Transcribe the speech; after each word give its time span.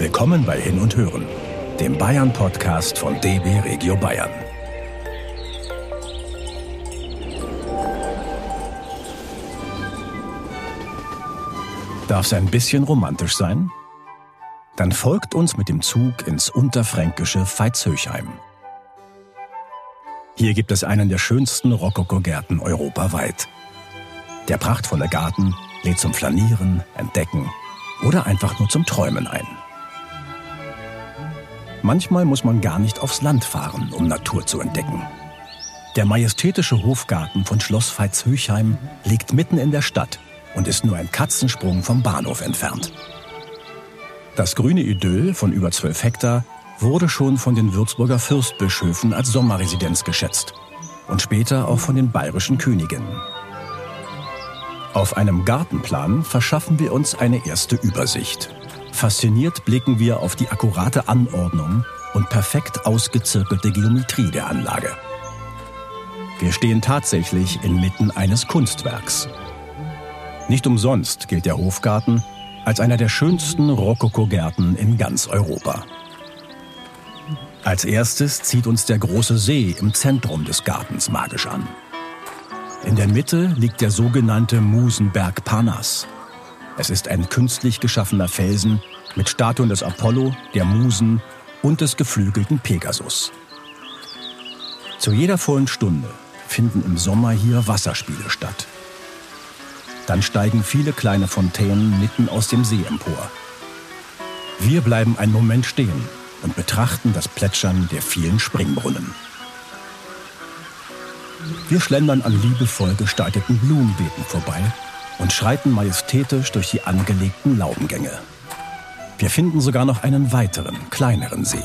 Willkommen 0.00 0.46
bei 0.46 0.58
Hin 0.58 0.80
und 0.80 0.96
Hören, 0.96 1.26
dem 1.78 1.98
Bayern-Podcast 1.98 2.96
von 2.96 3.20
DB 3.20 3.60
Regio 3.60 3.94
Bayern. 3.96 4.30
Darf 12.08 12.24
es 12.24 12.32
ein 12.32 12.46
bisschen 12.46 12.84
romantisch 12.84 13.36
sein? 13.36 13.70
Dann 14.76 14.90
folgt 14.90 15.34
uns 15.34 15.58
mit 15.58 15.68
dem 15.68 15.82
Zug 15.82 16.26
ins 16.26 16.48
unterfränkische 16.48 17.44
Veitshöchheim. 17.44 18.32
Hier 20.34 20.54
gibt 20.54 20.72
es 20.72 20.82
einen 20.82 21.10
der 21.10 21.18
schönsten 21.18 21.72
Rokoko-Gärten 21.72 22.60
europaweit. 22.60 23.48
Der 24.48 24.56
prachtvolle 24.56 25.08
Garten 25.08 25.54
lädt 25.82 25.98
zum 25.98 26.14
Flanieren, 26.14 26.82
Entdecken 26.94 27.50
oder 28.02 28.24
einfach 28.24 28.58
nur 28.58 28.70
zum 28.70 28.86
Träumen 28.86 29.26
ein. 29.26 29.46
Manchmal 31.82 32.24
muss 32.24 32.44
man 32.44 32.60
gar 32.60 32.78
nicht 32.78 33.00
aufs 33.00 33.22
Land 33.22 33.44
fahren, 33.44 33.92
um 33.92 34.06
Natur 34.06 34.46
zu 34.46 34.60
entdecken. 34.60 35.02
Der 35.96 36.04
majestätische 36.04 36.82
Hofgarten 36.82 37.44
von 37.44 37.60
Schloss 37.60 37.90
Veitshöchheim 37.90 38.78
liegt 39.04 39.32
mitten 39.32 39.58
in 39.58 39.70
der 39.70 39.82
Stadt 39.82 40.20
und 40.54 40.68
ist 40.68 40.84
nur 40.84 40.96
ein 40.96 41.10
Katzensprung 41.10 41.82
vom 41.82 42.02
Bahnhof 42.02 42.42
entfernt. 42.42 42.92
Das 44.36 44.54
grüne 44.54 44.82
Idyll 44.82 45.34
von 45.34 45.52
über 45.52 45.70
12 45.70 46.04
Hektar 46.04 46.44
wurde 46.78 47.08
schon 47.08 47.36
von 47.36 47.54
den 47.54 47.74
Würzburger 47.74 48.18
Fürstbischöfen 48.18 49.12
als 49.12 49.32
Sommerresidenz 49.32 50.04
geschätzt 50.04 50.54
und 51.08 51.20
später 51.20 51.68
auch 51.68 51.78
von 51.78 51.96
den 51.96 52.10
bayerischen 52.10 52.56
Königinnen. 52.56 53.20
Auf 54.94 55.16
einem 55.16 55.44
Gartenplan 55.44 56.24
verschaffen 56.24 56.78
wir 56.78 56.92
uns 56.92 57.14
eine 57.14 57.46
erste 57.46 57.76
Übersicht. 57.76 58.54
Fasziniert 59.00 59.64
blicken 59.64 59.98
wir 59.98 60.20
auf 60.20 60.36
die 60.36 60.50
akkurate 60.50 61.08
Anordnung 61.08 61.86
und 62.12 62.28
perfekt 62.28 62.84
ausgezirkelte 62.84 63.72
Geometrie 63.72 64.30
der 64.30 64.46
Anlage. 64.46 64.90
Wir 66.38 66.52
stehen 66.52 66.82
tatsächlich 66.82 67.64
inmitten 67.64 68.10
eines 68.10 68.46
Kunstwerks. 68.46 69.26
Nicht 70.50 70.66
umsonst 70.66 71.28
gilt 71.28 71.46
der 71.46 71.56
Hofgarten 71.56 72.22
als 72.66 72.78
einer 72.78 72.98
der 72.98 73.08
schönsten 73.08 73.70
Rokoko-Gärten 73.70 74.76
in 74.76 74.98
ganz 74.98 75.28
Europa. 75.28 75.82
Als 77.64 77.86
erstes 77.86 78.42
zieht 78.42 78.66
uns 78.66 78.84
der 78.84 78.98
große 78.98 79.38
See 79.38 79.74
im 79.78 79.94
Zentrum 79.94 80.44
des 80.44 80.62
Gartens 80.62 81.08
magisch 81.08 81.46
an. 81.46 81.66
In 82.84 82.96
der 82.96 83.08
Mitte 83.08 83.54
liegt 83.56 83.80
der 83.80 83.90
sogenannte 83.90 84.60
Musenberg 84.60 85.42
Parnass. 85.42 86.06
Es 86.80 86.88
ist 86.88 87.08
ein 87.08 87.28
künstlich 87.28 87.78
geschaffener 87.80 88.26
Felsen 88.26 88.80
mit 89.14 89.28
Statuen 89.28 89.68
des 89.68 89.82
Apollo, 89.82 90.34
der 90.54 90.64
Musen 90.64 91.20
und 91.60 91.82
des 91.82 91.98
geflügelten 91.98 92.58
Pegasus. 92.58 93.32
Zu 94.98 95.12
jeder 95.12 95.36
vollen 95.36 95.68
Stunde 95.68 96.08
finden 96.48 96.82
im 96.86 96.96
Sommer 96.96 97.32
hier 97.32 97.66
Wasserspiele 97.66 98.30
statt. 98.30 98.66
Dann 100.06 100.22
steigen 100.22 100.64
viele 100.64 100.94
kleine 100.94 101.28
Fontänen 101.28 102.00
mitten 102.00 102.30
aus 102.30 102.48
dem 102.48 102.64
See 102.64 102.82
empor. 102.88 103.30
Wir 104.60 104.80
bleiben 104.80 105.18
einen 105.18 105.32
Moment 105.32 105.66
stehen 105.66 106.08
und 106.40 106.56
betrachten 106.56 107.12
das 107.12 107.28
Plätschern 107.28 107.90
der 107.92 108.00
vielen 108.00 108.38
Springbrunnen. 108.38 109.14
Wir 111.68 111.80
schlendern 111.82 112.22
an 112.22 112.40
liebevoll 112.40 112.94
gestalteten 112.94 113.58
Blumenbeeten 113.58 114.24
vorbei 114.24 114.62
und 115.20 115.32
schreiten 115.32 115.70
majestätisch 115.70 116.50
durch 116.52 116.70
die 116.70 116.82
angelegten 116.82 117.58
Laubengänge. 117.58 118.10
Wir 119.18 119.30
finden 119.30 119.60
sogar 119.60 119.84
noch 119.84 120.02
einen 120.02 120.32
weiteren, 120.32 120.76
kleineren 120.90 121.44
See. 121.44 121.62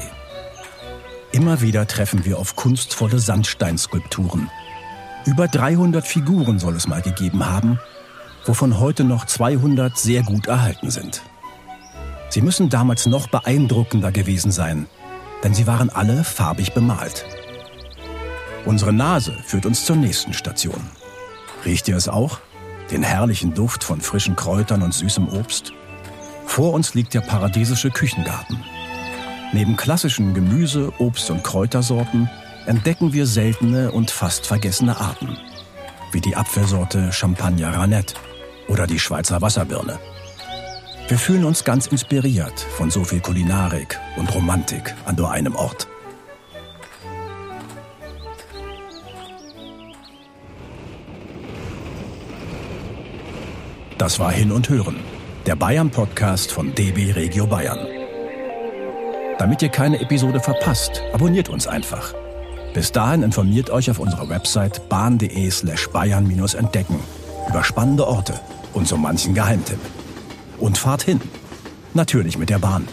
Immer 1.32 1.62
wieder 1.62 1.88
treffen 1.88 2.26
wir 2.26 2.38
auf 2.38 2.56
kunstvolle 2.56 3.20
Sandsteinskulpturen. 3.20 4.50
Über 5.26 5.48
300 5.48 6.06
Figuren 6.06 6.60
soll 6.60 6.76
es 6.76 6.88
mal 6.88 7.02
gegeben 7.02 7.46
haben, 7.46 7.80
wovon 8.46 8.80
heute 8.80 9.04
noch 9.04 9.26
200 9.26 9.98
sehr 9.98 10.24
gut 10.24 10.48
erhalten 10.48 10.92
sind. 10.92 11.22
Sie 12.30 12.42
müssen 12.42 12.70
damals 12.70 13.06
noch 13.06 13.28
beeindruckender 13.28 14.12
gewesen 14.12 14.52
sein, 14.52 14.88
denn 15.44 15.54
sie 15.54 15.68
waren 15.68 15.90
alle 15.90 16.24
farbig 16.24 16.74
bemalt. 16.74 17.26
Unsere 18.66 18.92
Nase 18.94 19.34
führt 19.46 19.66
uns 19.66 19.86
zur 19.86 19.96
nächsten 19.96 20.34
Station. 20.34 20.90
Riecht 21.66 21.88
ihr 21.88 21.96
es 21.96 22.10
auch? 22.10 22.40
Den 22.92 23.04
herrlichen 23.04 23.54
Duft 23.54 23.84
von 23.84 24.02
frischen 24.02 24.36
Kräutern 24.36 24.84
und 24.84 24.94
süßem 24.94 25.28
Obst? 25.30 25.74
Vor 26.46 26.74
uns 26.74 26.94
liegt 26.94 27.14
der 27.14 27.22
paradiesische 27.22 27.90
Küchengarten. 27.90 28.64
Neben 29.54 29.76
klassischen 29.76 30.34
Gemüse, 30.34 30.92
Obst 31.00 31.30
und 31.32 31.44
Kräutersorten 31.44 32.30
entdecken 32.66 33.14
wir 33.14 33.26
seltene 33.26 33.92
und 33.92 34.12
fast 34.12 34.46
vergessene 34.46 35.00
Arten, 35.00 35.38
wie 36.12 36.22
die 36.22 36.36
Apfelsorte 36.36 37.12
Champagner 37.12 37.76
Ranette 37.76 38.16
oder 38.68 38.88
die 38.88 39.00
Schweizer 39.00 39.42
Wasserbirne. 39.42 40.00
Wir 41.08 41.20
fühlen 41.20 41.46
uns 41.46 41.64
ganz 41.64 41.88
inspiriert 41.88 42.60
von 42.60 42.90
so 42.90 43.04
viel 43.04 43.20
Kulinarik 43.20 44.00
und 44.18 44.34
Romantik 44.34 44.96
an 45.06 45.16
nur 45.16 45.32
einem 45.32 45.56
Ort. 45.56 45.88
Das 53.98 54.20
war 54.20 54.30
Hin 54.30 54.52
und 54.52 54.68
Hören, 54.68 54.98
der 55.46 55.56
Bayern-Podcast 55.56 56.52
von 56.52 56.76
DB 56.76 57.14
Regio 57.14 57.48
Bayern. 57.48 57.80
Damit 59.40 59.62
ihr 59.62 59.70
keine 59.70 60.02
Episode 60.02 60.42
verpasst, 60.42 61.02
abonniert 61.14 61.48
uns 61.48 61.66
einfach. 61.66 62.14
Bis 62.74 62.92
dahin 62.92 63.24
informiert 63.24 63.70
euch 63.70 63.90
auf 63.90 64.00
unserer 64.00 64.28
Website 64.28 64.90
bahn.de 64.90 65.50
slash 65.50 65.88
bayern-entdecken 65.92 67.00
über 67.48 67.64
spannende 67.64 68.06
Orte 68.06 68.38
und 68.74 68.86
so 68.86 68.98
manchen 68.98 69.34
Geheimtipp 69.34 69.80
und 70.58 70.78
fahrt 70.78 71.04
hin. 71.04 71.22
Natürlich 71.94 72.38
mit 72.38 72.50
der 72.50 72.60
Bahn. 72.60 72.90